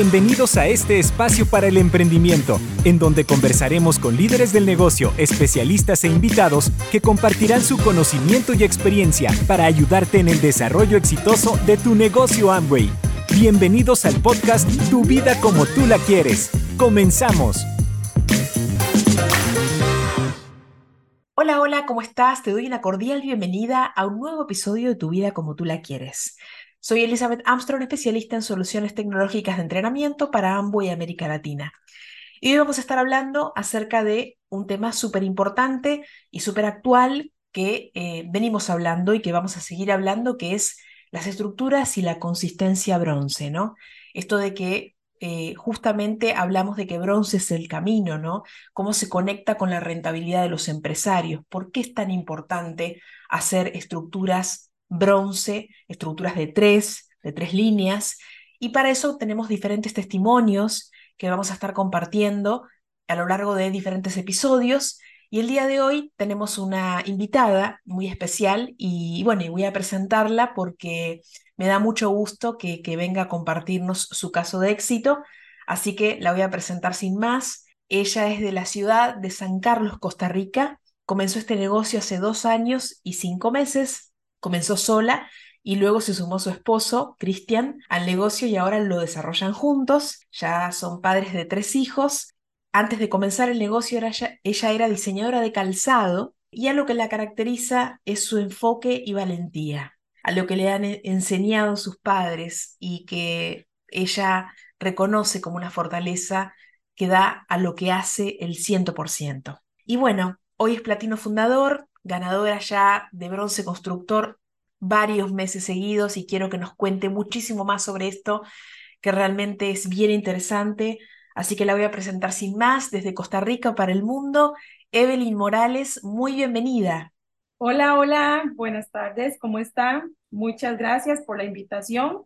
[0.00, 6.04] Bienvenidos a este espacio para el emprendimiento, en donde conversaremos con líderes del negocio, especialistas
[6.04, 11.76] e invitados que compartirán su conocimiento y experiencia para ayudarte en el desarrollo exitoso de
[11.78, 12.88] tu negocio Amway.
[13.34, 16.52] Bienvenidos al podcast Tu vida como tú la quieres.
[16.76, 17.66] Comenzamos.
[21.34, 22.44] Hola, hola, ¿cómo estás?
[22.44, 25.82] Te doy una cordial bienvenida a un nuevo episodio de Tu vida como tú la
[25.82, 26.36] quieres.
[26.88, 31.70] Soy Elizabeth Armstrong, especialista en soluciones tecnológicas de entrenamiento para Amway y América Latina.
[32.40, 37.30] Y hoy vamos a estar hablando acerca de un tema súper importante y súper actual
[37.52, 40.78] que eh, venimos hablando y que vamos a seguir hablando, que es
[41.10, 43.74] las estructuras y la consistencia bronce, ¿no?
[44.14, 48.44] Esto de que eh, justamente hablamos de que bronce es el camino, ¿no?
[48.72, 51.42] Cómo se conecta con la rentabilidad de los empresarios.
[51.50, 58.18] ¿Por qué es tan importante hacer estructuras bronce, estructuras de tres, de tres líneas,
[58.58, 62.66] y para eso tenemos diferentes testimonios que vamos a estar compartiendo
[63.06, 64.98] a lo largo de diferentes episodios.
[65.30, 70.54] Y el día de hoy tenemos una invitada muy especial y bueno, voy a presentarla
[70.54, 71.20] porque
[71.56, 75.22] me da mucho gusto que, que venga a compartirnos su caso de éxito.
[75.66, 77.66] Así que la voy a presentar sin más.
[77.88, 80.80] Ella es de la ciudad de San Carlos, Costa Rica.
[81.04, 85.28] Comenzó este negocio hace dos años y cinco meses comenzó sola
[85.62, 90.20] y luego se sumó su esposo, Cristian, al negocio y ahora lo desarrollan juntos.
[90.32, 92.34] Ya son padres de tres hijos.
[92.72, 94.00] Antes de comenzar el negocio
[94.42, 99.12] ella era diseñadora de calzado y a lo que la caracteriza es su enfoque y
[99.12, 105.56] valentía, a lo que le han e-, enseñado sus padres y que ella reconoce como
[105.56, 106.54] una fortaleza
[106.94, 109.60] que da a lo que hace el 100%.
[109.84, 114.38] Y bueno, hoy es platino fundador, ganadora ya de bronce constructor
[114.80, 118.42] varios meses seguidos y quiero que nos cuente muchísimo más sobre esto,
[119.00, 120.98] que realmente es bien interesante.
[121.34, 124.54] Así que la voy a presentar sin más desde Costa Rica para el mundo.
[124.92, 127.12] Evelyn Morales, muy bienvenida.
[127.58, 130.14] Hola, hola, buenas tardes, ¿cómo están?
[130.30, 132.22] Muchas gracias por la invitación.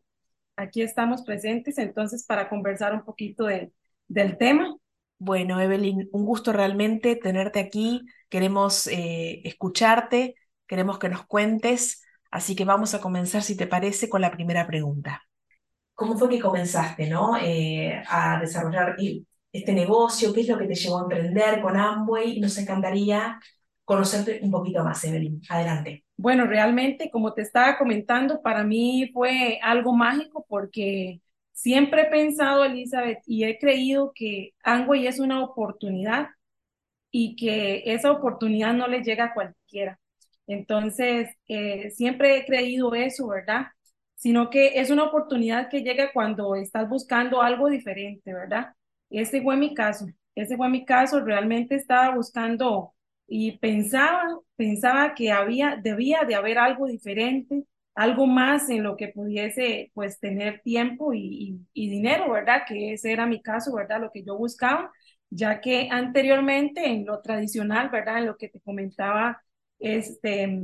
[0.57, 3.73] Aquí estamos presentes entonces para conversar un poquito de,
[4.09, 4.77] del tema.
[5.19, 8.03] Bueno, Evelyn, un gusto realmente tenerte aquí.
[8.33, 14.09] Queremos eh, escucharte, queremos que nos cuentes, así que vamos a comenzar, si te parece,
[14.09, 15.23] con la primera pregunta.
[15.93, 17.37] ¿Cómo fue que comenzaste ¿no?
[17.37, 18.97] Eh, a desarrollar
[19.53, 20.33] este negocio?
[20.33, 22.41] ¿Qué es lo que te llevó a emprender con Amway?
[22.41, 23.39] Nos encantaría
[23.85, 25.43] conocerte un poquito más, Evelyn.
[25.51, 26.07] Adelante.
[26.17, 31.21] Bueno, realmente, como te estaba comentando, para mí fue algo mágico porque
[31.53, 36.29] Siempre he pensado, Elizabeth, y he creído que Angway es una oportunidad
[37.13, 40.01] y que esa oportunidad no le llega a cualquiera.
[40.47, 43.67] Entonces, eh, siempre he creído eso, ¿verdad?
[44.17, 48.75] Sino que es una oportunidad que llega cuando estás buscando algo diferente, ¿verdad?
[49.11, 50.07] Ese fue mi caso.
[50.35, 51.21] Ese fue mi caso.
[51.21, 52.95] Realmente estaba buscando
[53.29, 54.23] y pensaba,
[54.57, 60.19] pensaba que había, debía de haber algo diferente algo más en lo que pudiese pues
[60.19, 62.63] tener tiempo y, dinero, ¿verdad?
[62.67, 64.01] Que ese era mi caso, ¿verdad?
[64.01, 64.91] Lo que yo buscaba,
[65.35, 68.19] ya que anteriormente en lo tradicional, ¿verdad?
[68.19, 69.43] En lo que te comentaba,
[69.79, 70.61] este,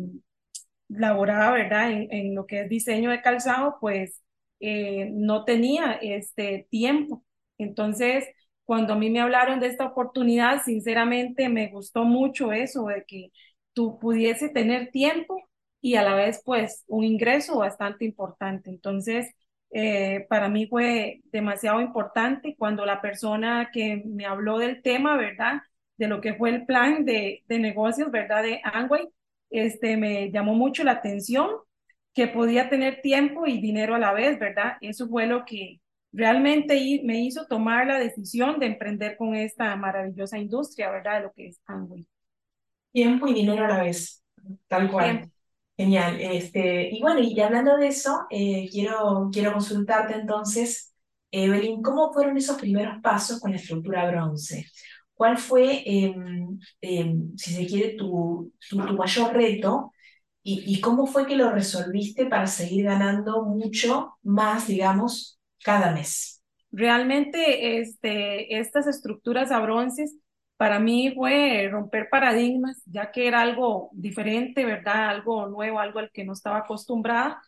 [0.88, 1.90] laboraba, ¿verdad?
[1.92, 4.22] En, lo que es diseño de calzado, pues
[4.60, 7.24] eh, no tenía este tiempo.
[7.58, 8.26] Entonces,
[8.64, 13.32] cuando a mí me hablaron de esta oportunidad, sinceramente me gustó mucho eso, de que
[13.72, 15.48] tú pudiese tener tiempo
[15.80, 18.68] y a la vez pues un ingreso bastante importante.
[18.70, 19.34] Entonces,
[19.70, 25.60] eh, para mí fue demasiado importante cuando la persona que me habló del tema, ¿verdad?
[25.96, 28.42] De lo que fue el plan de, de negocios, ¿verdad?
[28.42, 29.08] De Angway,
[29.50, 31.48] este, me llamó mucho la atención
[32.14, 34.74] que podía tener tiempo y dinero a la vez, ¿verdad?
[34.80, 35.80] Eso fue lo que
[36.12, 41.16] realmente me hizo tomar la decisión de emprender con esta maravillosa industria, ¿verdad?
[41.16, 42.06] De lo que es Angway.
[42.92, 44.24] Tiempo y dinero a la vez,
[44.68, 45.30] tal cual.
[45.78, 46.20] Genial.
[46.20, 50.92] Este, y bueno, y hablando de eso, eh, quiero, quiero consultarte entonces,
[51.30, 54.66] Evelyn, ¿cómo fueron esos primeros pasos con la estructura bronce?
[55.14, 59.92] ¿Cuál fue, em, em, si se quiere, tu, tu, mayor reto
[60.42, 66.42] y, y, cómo fue que lo resolviste para seguir ganando mucho más, digamos, cada mes?
[66.72, 69.60] Realmente este, estas estructuras a
[70.58, 75.10] para mí fue romper paradigmas, ya que era algo diferente, ¿verdad?
[75.10, 77.42] Algo nuevo, algo al que no estaba acostumbrada.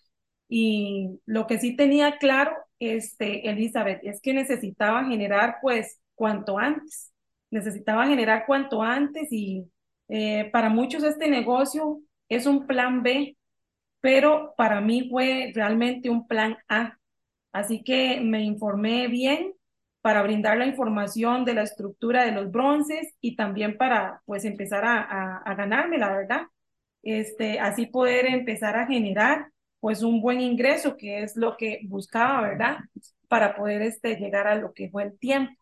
[0.48, 7.12] Y lo que sí tenía claro, este, Elizabeth, es que necesitaba generar, pues, cuanto antes.
[7.50, 9.64] Necesitaba generar cuanto antes y
[10.08, 13.36] eh, para muchos este negocio es un plan B,
[14.00, 16.98] pero para mí fue realmente un plan A.
[17.52, 19.54] Así que me informé bien
[20.00, 24.84] para brindar la información de la estructura de los bronces y también para pues empezar
[24.84, 26.42] a, ganarme, la verdad.
[27.02, 29.50] Este, así poder empezar a generar
[29.80, 32.78] pues un buen ingreso, que es lo que buscaba, ¿verdad?
[33.28, 35.54] Para poder este, llegar a lo que fue el tiempo.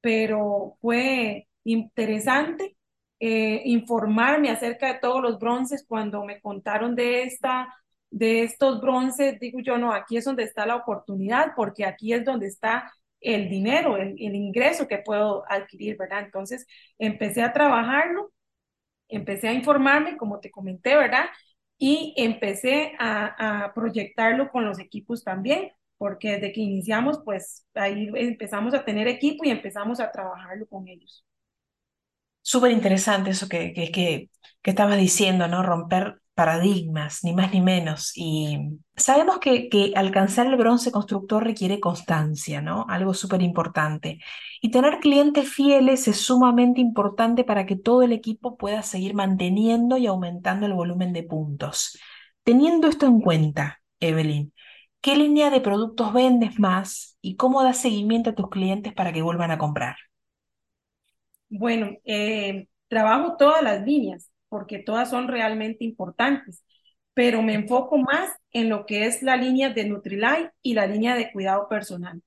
[0.00, 2.76] Pero fue interesante
[3.20, 7.74] eh, informarme acerca de todos los bronces cuando me contaron de esta
[8.10, 12.24] de estos bronces, digo yo, no, aquí es donde está la oportunidad, porque aquí es
[12.24, 16.20] donde está el dinero, el, el ingreso que puedo adquirir, ¿verdad?
[16.24, 16.66] Entonces
[16.98, 18.32] empecé a trabajarlo,
[19.08, 21.26] empecé a informarme, como te comenté, ¿verdad?
[21.78, 28.10] Y empecé a, a proyectarlo con los equipos también, porque desde que iniciamos, pues ahí
[28.16, 31.24] empezamos a tener equipo y empezamos a trabajarlo con ellos.
[32.42, 34.30] Súper interesante eso que, que, que,
[34.62, 35.62] que estabas diciendo, ¿no?
[35.62, 38.12] Romper paradigmas, ni más ni menos.
[38.16, 38.58] Y
[38.96, 42.86] sabemos que, que alcanzar el bronce constructor requiere constancia, ¿no?
[42.88, 44.20] Algo súper importante.
[44.62, 49.96] Y tener clientes fieles es sumamente importante para que todo el equipo pueda seguir manteniendo
[49.98, 51.98] y aumentando el volumen de puntos.
[52.42, 54.52] Teniendo esto en cuenta, Evelyn,
[55.00, 59.22] ¿qué línea de productos vendes más y cómo das seguimiento a tus clientes para que
[59.22, 59.96] vuelvan a comprar?
[61.48, 66.62] Bueno, eh, trabajo todas las líneas porque todas son realmente importantes,
[67.14, 71.14] pero me enfoco más en lo que es la línea de Nutrilite y la línea
[71.16, 72.20] de cuidado personal.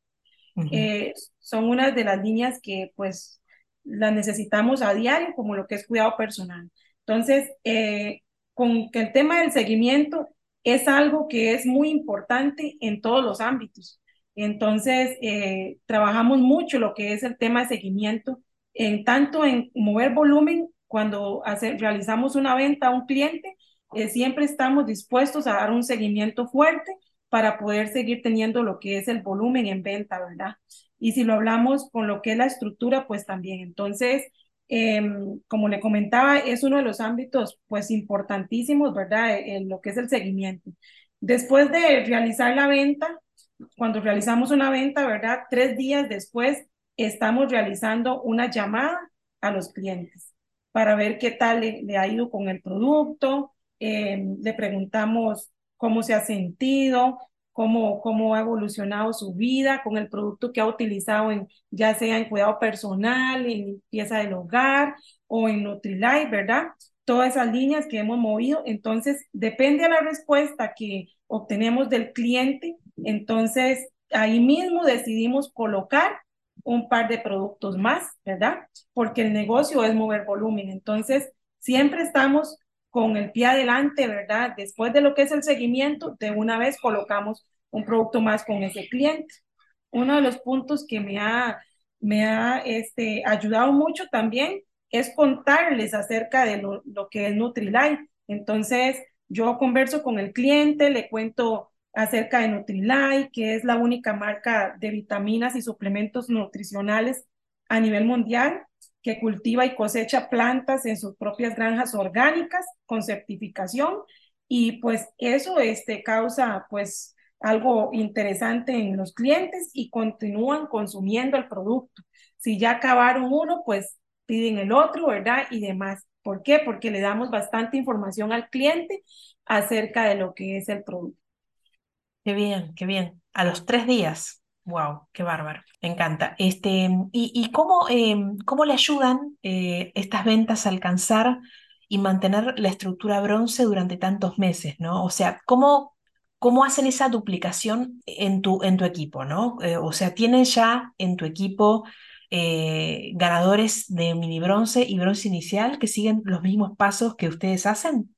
[0.72, 3.42] Eh, son unas de las líneas que pues
[3.84, 6.70] las necesitamos a diario, como lo que es cuidado personal.
[7.06, 8.22] Entonces, eh,
[8.54, 10.30] con que el tema del seguimiento
[10.64, 14.00] es algo que es muy importante en todos los ámbitos.
[14.36, 18.42] Entonces, eh, trabajamos mucho lo que es el tema de seguimiento,
[18.74, 21.42] en tanto en mover volumen cuando
[21.80, 23.58] realizamos una venta a un cliente,
[23.96, 26.96] eh, siempre estamos dispuestos a dar un seguimiento fuerte
[27.30, 30.58] para poder seguir teniendo lo que es el volumen en venta, ¿verdad?
[31.00, 33.62] Y si lo hablamos con lo que es la estructura, pues también.
[33.62, 34.28] Entonces,
[34.68, 39.40] em, como le comentaba, es uno de los ámbitos, pues, importantísimos, ¿verdad?
[39.40, 40.70] En lo que es el seguimiento.
[41.22, 43.20] Después de realizar la venta,
[43.78, 45.40] cuando realizamos una venta, ¿verdad?
[45.50, 46.68] Tres días después,
[46.98, 49.00] estamos realizando una llamada
[49.42, 50.33] a los clientes
[50.74, 53.54] para ver qué tal le, ha ido con el producto.
[53.80, 57.20] Eh, le preguntamos cómo se ha sentido,
[57.54, 62.18] cómo, cómo ha evolucionado su vida con el producto que ha utilizado, en, ya sea
[62.18, 64.96] en cuidado personal, en limpieza del hogar
[65.28, 66.70] o en Nutrilite, ¿verdad?
[67.06, 68.64] Todas esas líneas que hemos movido.
[68.66, 72.78] Entonces, depende de la respuesta que obtenemos del cliente.
[73.04, 76.14] Entonces, ahí mismo decidimos colocar
[76.64, 78.68] un par de productos más, ¿verdad?
[78.94, 80.70] Porque el negocio es mover volumen.
[80.70, 82.58] Entonces, siempre estamos
[82.90, 84.54] con el pie adelante, ¿verdad?
[84.56, 88.64] Después de lo que es el seguimiento, de una vez colocamos un producto más con
[88.64, 89.34] ese cliente.
[89.92, 91.60] Uno de los puntos que me ha,
[92.00, 98.08] me ha este, ayudado mucho también es contarles acerca de lo, lo que es Nutrilite.
[98.28, 104.14] Entonces, yo converso con el cliente, le cuento acerca de Nutrilite, que es la única
[104.14, 107.26] marca de vitaminas y suplementos nutricionales
[107.70, 108.64] a nivel mundial
[109.02, 114.00] que cultiva y cosecha plantas en sus propias granjas orgánicas con certificación
[114.48, 121.48] y pues eso este, causa pues algo interesante en los clientes y continúan consumiendo el
[121.50, 122.04] producto.
[122.38, 125.44] Si ya acabaron uno, pues piden el otro, ¿verdad?
[125.52, 126.06] Y demás.
[126.22, 126.62] ¿Por qué?
[126.64, 129.04] Porque le damos bastante información al cliente
[129.46, 131.23] acerca de lo que es el producto.
[132.24, 133.22] Qué bien, qué bien.
[133.34, 134.42] A los tres días.
[134.66, 135.62] Wow, qué bárbaro.
[135.82, 136.36] Me encanta.
[136.38, 141.40] Este, ¿y, y cómo, em, cómo le ayudan eh, estas ventas a alcanzar
[141.90, 145.04] y mantener la estructura bronce durante tantos meses, ¿no?
[145.04, 145.96] O sea, ¿cómo,
[146.40, 149.58] cómo hacen esa duplicación en tu, en tu equipo, ¿no?
[149.62, 151.84] Eh, o sea, ¿tienen ya en tu equipo
[152.32, 157.66] eh, ganadores de mini bronce y bronce inicial que siguen los mismos pasos que ustedes
[157.66, 158.16] hacen?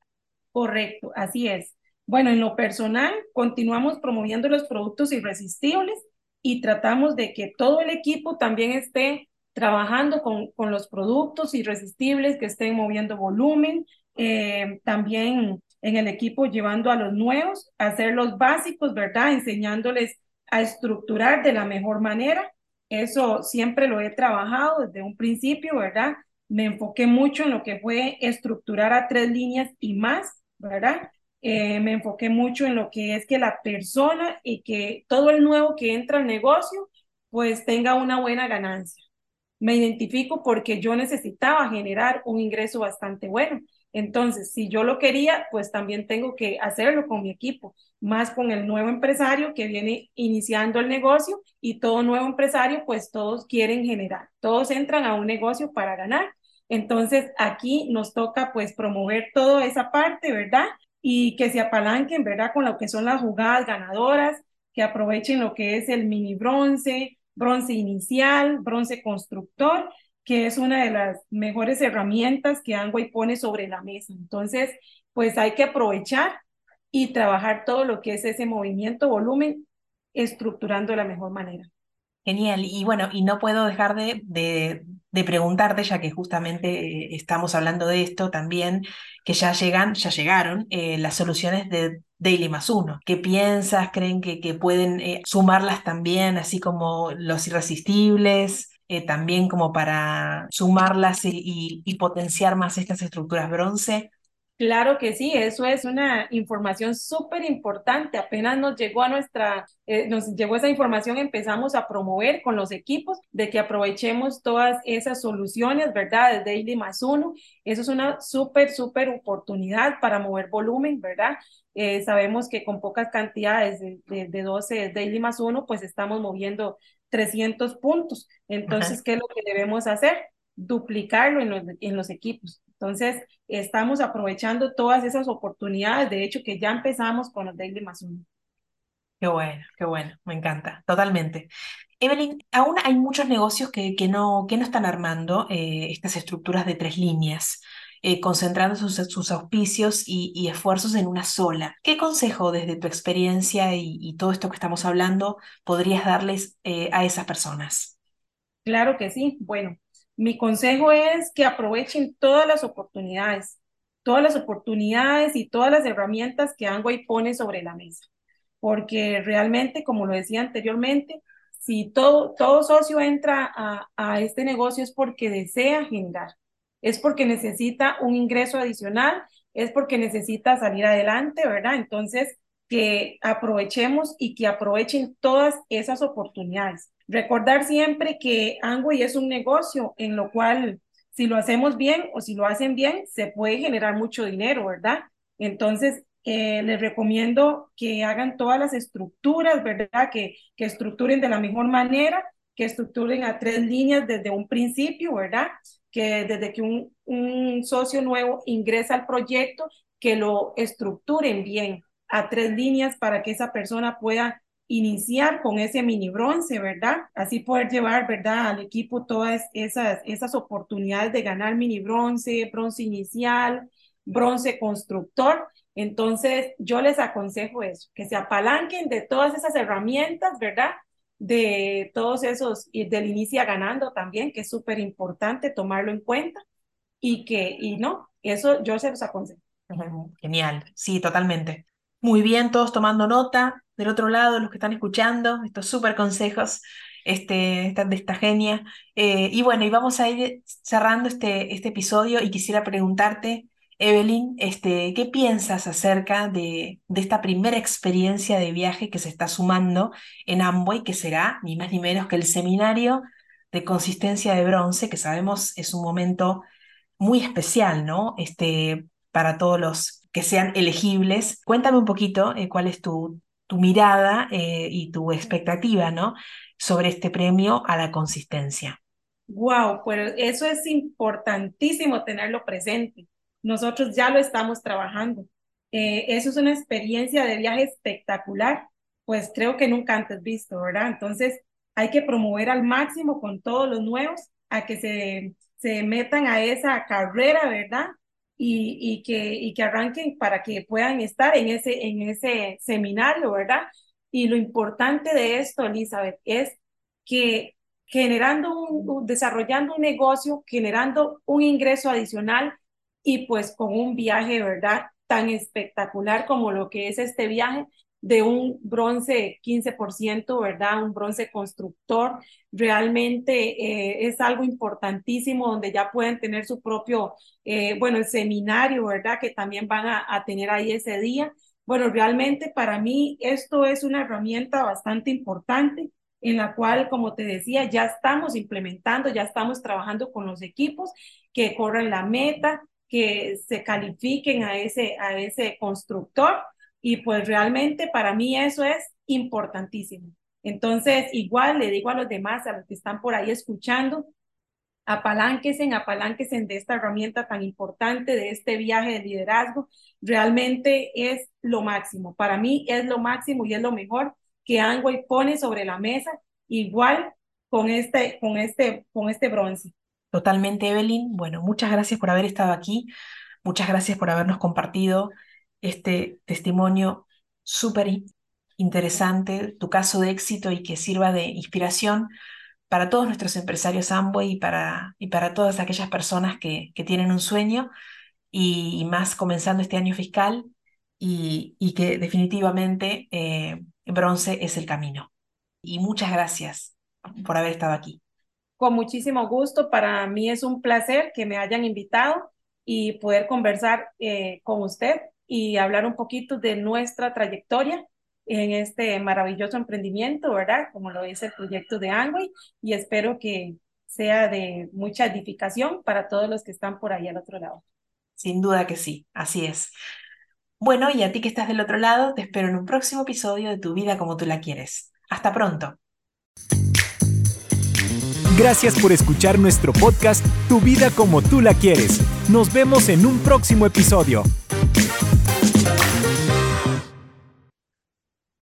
[0.51, 1.75] Correcto, así es.
[2.07, 5.97] Bueno, en lo personal, continuamos promoviendo los productos irresistibles
[6.43, 12.38] y tratamos de que todo el equipo también esté trabajando con, con los productos irresistibles,
[12.38, 13.85] que estén moviendo volumen,
[14.17, 19.31] eh, también en el equipo llevando a los nuevos hacer los básicos, ¿verdad?
[19.33, 20.19] Enseñándoles
[20.51, 22.51] a estructurar de la mejor manera.
[22.89, 26.13] Eso siempre lo he trabajado desde un principio, ¿verdad?
[26.50, 31.09] Me enfoqué mucho en lo que fue estructurar a tres líneas y más, ¿verdad?
[31.47, 35.43] Eh, me enfoqué mucho en lo que es que la persona y que todo el
[35.43, 36.89] nuevo que entra al negocio,
[37.29, 39.03] pues tenga una buena ganancia.
[39.59, 43.61] Me identifico porque yo necesitaba generar un ingreso bastante bueno.
[43.93, 48.51] Entonces, si yo lo quería, pues también tengo que hacerlo con mi equipo, más con
[48.51, 53.85] el nuevo empresario que viene iniciando el negocio y todo nuevo empresario, pues todos quieren
[53.85, 56.27] generar, todos entran a un negocio para ganar.
[56.67, 60.65] Entonces, aquí nos toca pues promover toda esa parte, ¿verdad?
[61.07, 62.51] Y que se apalanquen, ¿verdad?
[62.53, 64.41] Con lo que son las jugadas ganadoras,
[64.74, 69.89] que aprovechen lo que es el mini bronce, bronce inicial, bronce constructor
[70.25, 74.12] que es una de las mejores herramientas que Angway pone sobre la mesa.
[74.12, 74.71] Entonces,
[75.13, 76.33] pues hay que aprovechar
[76.91, 79.67] y trabajar todo lo que es ese movimiento, volumen,
[80.13, 81.63] estructurando de la mejor manera.
[82.25, 82.65] Genial.
[82.65, 84.83] Y bueno, y no puedo dejar de, de,
[85.24, 88.84] preguntarte, ya que justamente eh, estamos hablando de esto también,
[89.24, 93.00] que ya llegan, ya llegaron eh, las soluciones de Daily más uno.
[93.05, 93.89] ¿Qué piensas?
[93.91, 98.72] ¿Creen que, que pueden eh, sumarlas también, así como los irresistibles?
[99.07, 104.12] También como para sumarlas y, potenciar más estas estructuras bronce?
[104.57, 108.17] Claro que sí, eso es una información súper importante.
[108.17, 112.71] Apenas nos llegó a nuestra, eh, nos llegó esa información, empezamos a promover con los
[112.71, 116.31] equipos de que aprovechemos todas esas soluciones, ¿verdad?
[116.31, 117.33] De Daily más uno.
[117.65, 121.35] Eso es una súper, súper oportunidad para mover volumen, ¿verdad?
[121.74, 126.21] Eh, sabemos que con pocas cantidades de, de, de 12 Daily más uno, pues estamos
[126.21, 126.77] moviendo
[127.09, 128.29] 300 puntos.
[128.47, 130.15] Entonces, ¿qué es lo que debemos hacer?
[130.55, 132.62] Duplicarlo en los, en los equipos.
[132.86, 136.10] Entonces, estamos aprovechando todas esas oportunidades.
[136.12, 138.20] De hecho, que ya empezamos con los Daily más uno.
[139.20, 141.48] Qué bueno, qué bueno, me encanta, totalmente.
[142.00, 146.65] Evelyn, aún hay muchos negocios que, que, no, que no están armando eh, estas estructuras
[146.65, 147.62] de tres líneas.
[148.04, 151.75] Eh, concentrando sus, auspicios y, esfuerzos en una sola.
[151.82, 157.04] ¿Qué consejo desde tu experiencia y, todo esto que estamos hablando podrías darles eh, a
[157.04, 157.98] esas personas?
[158.63, 159.38] Claro que sí.
[159.39, 159.80] Bueno,
[160.17, 163.60] mi consejo es que aprovechen todas las oportunidades,
[164.03, 168.05] todas las oportunidades y todas las herramientas que Angway pone sobre la mesa.
[168.60, 171.22] Porque realmente, como lo decía anteriormente,
[171.60, 176.29] si todo, todo socio entra a, a este negocio es porque desea generar
[176.81, 179.24] es porque necesita un ingreso adicional,
[179.55, 181.75] es porque necesita salir adelante, ¿verdad?
[181.75, 182.38] Entonces,
[182.69, 186.91] que aprovechemos y que aprovechen todas esas oportunidades.
[187.07, 190.81] Recordar siempre que Angway es un negocio en lo cual
[191.12, 195.00] si lo hacemos bien o si lo hacen bien, se puede generar mucho dinero, ¿verdad?
[195.38, 200.09] Entonces, eh, les recomiendo que hagan todas las estructuras, ¿verdad?
[200.12, 202.24] Que, que estructuren de la mejor manera,
[202.55, 205.47] que estructuren a tres líneas desde un principio, ¿verdad?
[205.95, 212.27] que desde que un, un socio nuevo ingresa al proyecto, que lo estructuren bien a
[212.29, 216.98] tres líneas para que esa persona pueda iniciar con ese mini bronce, ¿verdad?
[217.13, 218.48] Así poder llevar, ¿verdad?
[218.48, 223.69] Al equipo todas esas, esas oportunidades de ganar mini bronce, bronce inicial,
[224.05, 225.48] bronce constructor.
[225.75, 230.72] Entonces, yo les aconsejo eso, que se apalanquen de todas esas herramientas, ¿verdad?
[231.17, 236.41] de todos esos, y del inicia ganando también, que es súper importante tomarlo en cuenta
[237.00, 239.39] y que, y no, eso yo se los aconsejo.
[240.22, 241.65] Genial, sí, totalmente.
[242.05, 243.63] Muy bien, todos tomando nota.
[243.77, 246.62] Del otro lado, los que están escuchando, estos súper consejos
[247.03, 248.63] este, de esta genia.
[248.93, 253.47] Eh, y bueno, y vamos a ir cerrando este, este episodio y quisiera preguntarte,
[253.79, 259.27] Evelyn, este, ¿qué piensas acerca de, de, esta primera experiencia de viaje que se está
[259.27, 259.91] sumando
[260.27, 263.01] en Amway, que será ni más ni menos que el seminario
[263.51, 266.43] de consistencia de bronce, que sabemos es un momento
[267.00, 268.13] muy especial, ¿no?
[268.19, 271.43] Este, para todos los que sean elegibles.
[271.43, 276.15] Cuéntame un poquito eh, cuál es tu, tu mirada eh, y tu expectativa, ¿no?
[276.57, 278.81] Sobre este premio a la consistencia.
[279.27, 283.07] Wow, pues eso es importantísimo tenerlo presente
[283.45, 285.27] nosotros ya lo estamos trabajando.
[285.72, 288.67] Eh, eso es una experiencia de viaje espectacular,
[289.05, 290.88] pues creo que nunca antes visto, ¿verdad?
[290.88, 291.39] Entonces
[291.75, 294.19] hay que promover al máximo con todos los nuevos
[294.50, 297.89] a que se, se metan a esa carrera, ¿verdad?
[298.38, 303.32] Y, y, que, y que arranquen para que puedan estar en ese, en ese seminario,
[303.32, 303.63] ¿verdad?
[304.12, 306.58] Y lo importante de esto, Elizabeth, es
[307.06, 312.54] que generando un, desarrollando un negocio, generando un ingreso adicional,
[313.04, 314.88] y pues con un viaje, ¿verdad?
[315.08, 317.65] Tan espectacular como lo que es este viaje
[318.05, 320.83] de un bronce 15%, ¿verdad?
[320.83, 322.19] Un bronce constructor.
[322.51, 323.33] Realmente
[324.03, 329.17] eh, es algo importantísimo donde ya pueden tener su propio, eh, bueno, el seminario, ¿verdad?
[329.19, 331.33] Que también van a, a tener ahí ese día.
[331.65, 335.89] Bueno, realmente para mí esto es una herramienta bastante importante
[336.21, 340.91] en la cual, como te decía, ya estamos implementando, ya estamos trabajando con los equipos
[341.33, 346.35] que corren la meta, que se califiquen a ese, a ese constructor
[346.88, 350.12] y pues realmente para mí eso es importantísimo.
[350.44, 354.06] Entonces, igual le digo a los demás, a los que están por ahí escuchando,
[354.86, 359.68] apalánquense, apalánquense de esta herramienta tan importante, de este viaje de liderazgo.
[360.00, 362.13] Realmente es lo máximo.
[362.13, 364.13] Para mí es lo máximo y es lo mejor
[364.44, 366.12] que Angway pone sobre la mesa,
[366.48, 367.13] igual
[367.50, 369.72] con este, con este, con este bronce.
[370.12, 371.15] Totalmente, Evelyn.
[371.15, 372.86] Bueno, muchas gracias por haber estado aquí.
[373.44, 375.10] Muchas gracias por habernos compartido
[375.62, 377.07] este testimonio
[377.43, 378.03] súper
[378.57, 382.09] interesante, tu caso de éxito y que sirva de inspiración
[382.67, 387.12] para todos nuestros empresarios Amway y para, y para todas aquellas personas que, que tienen
[387.12, 387.69] un sueño
[388.31, 390.45] y, más comenzando este año fiscal
[391.00, 395.12] y, y que definitivamente eh, bronce es el camino.
[395.62, 396.75] Y muchas gracias
[397.25, 398.01] por haber estado aquí.
[398.57, 402.31] Con muchísimo gusto, para mí es un placer que me hayan invitado
[402.65, 407.86] y poder conversar eh, con usted y hablar un poquito de nuestra trayectoria
[408.25, 410.67] en este maravilloso emprendimiento, ¿verdad?
[410.74, 413.55] Como lo es el proyecto de Angway y espero que
[413.86, 417.63] sea de mucha edificación para todos los que están por ahí al otro lado.
[418.15, 419.72] Sin duda que sí, así es.
[420.60, 423.50] Bueno, y a ti que estás del otro lado, te espero en un próximo episodio
[423.50, 424.91] de Tu vida como tú la quieres.
[425.10, 425.77] Hasta pronto.
[428.38, 432.01] Gracias por escuchar nuestro podcast Tu vida como tú la quieres.
[432.29, 434.24] Nos vemos en un próximo episodio.